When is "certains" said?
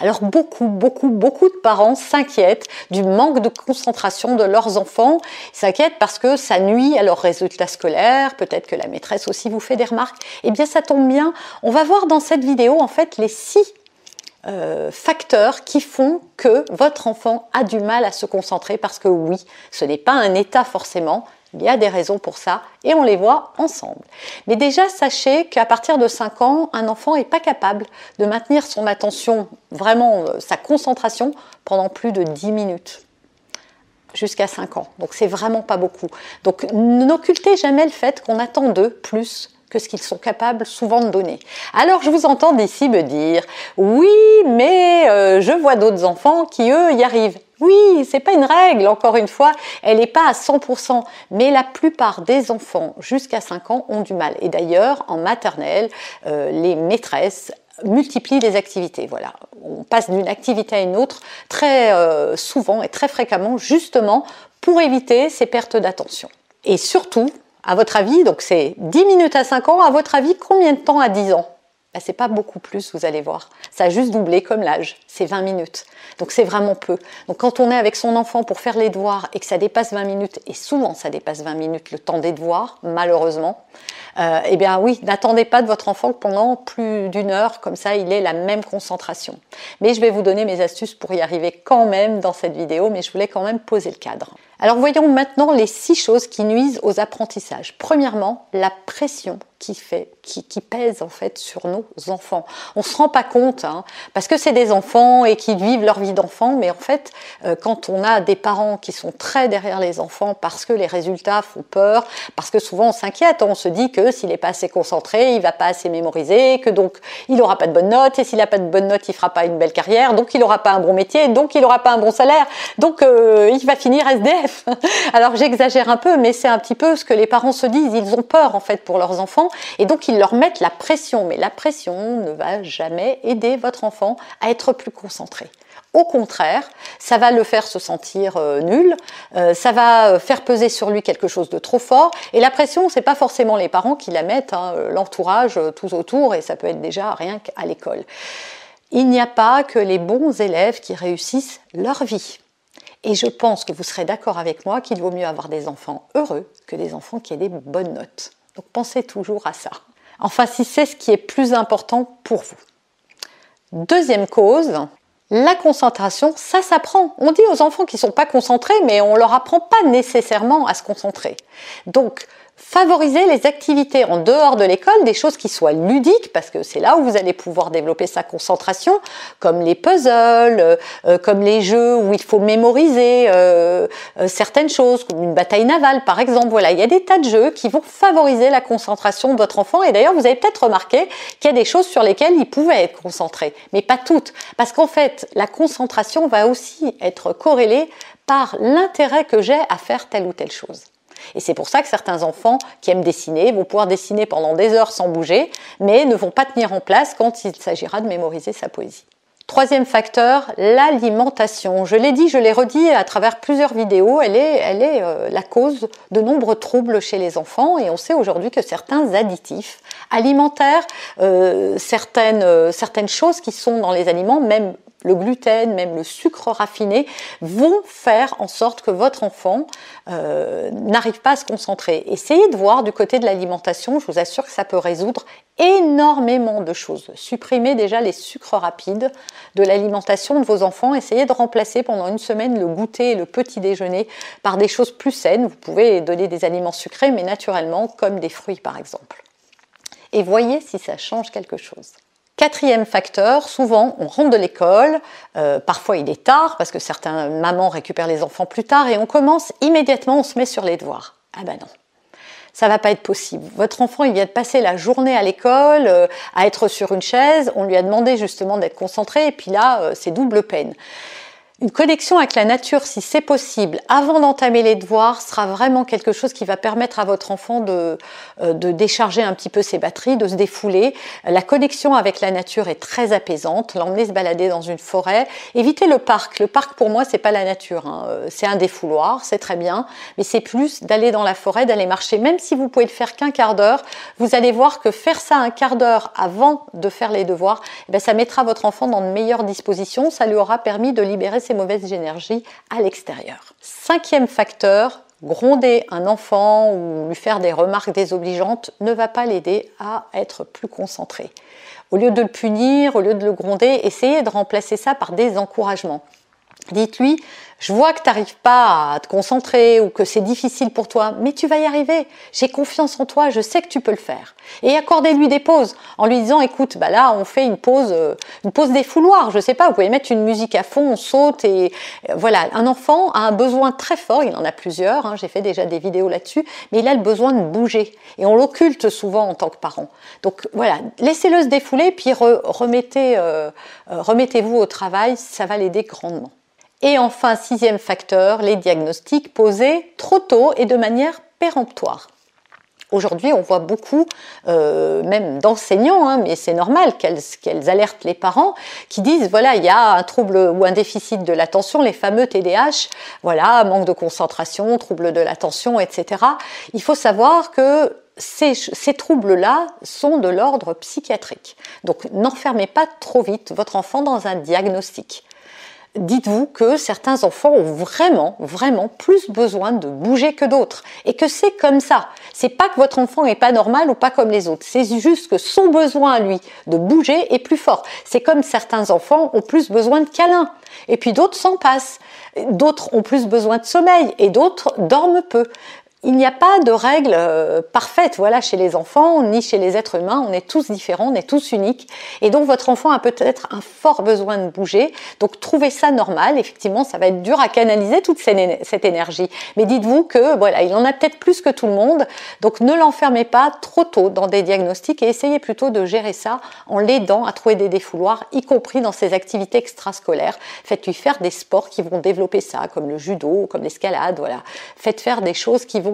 201.88-202.22, 218.62-219.12, 256.80-257.28, 376.76-377.24, 388.42-388.90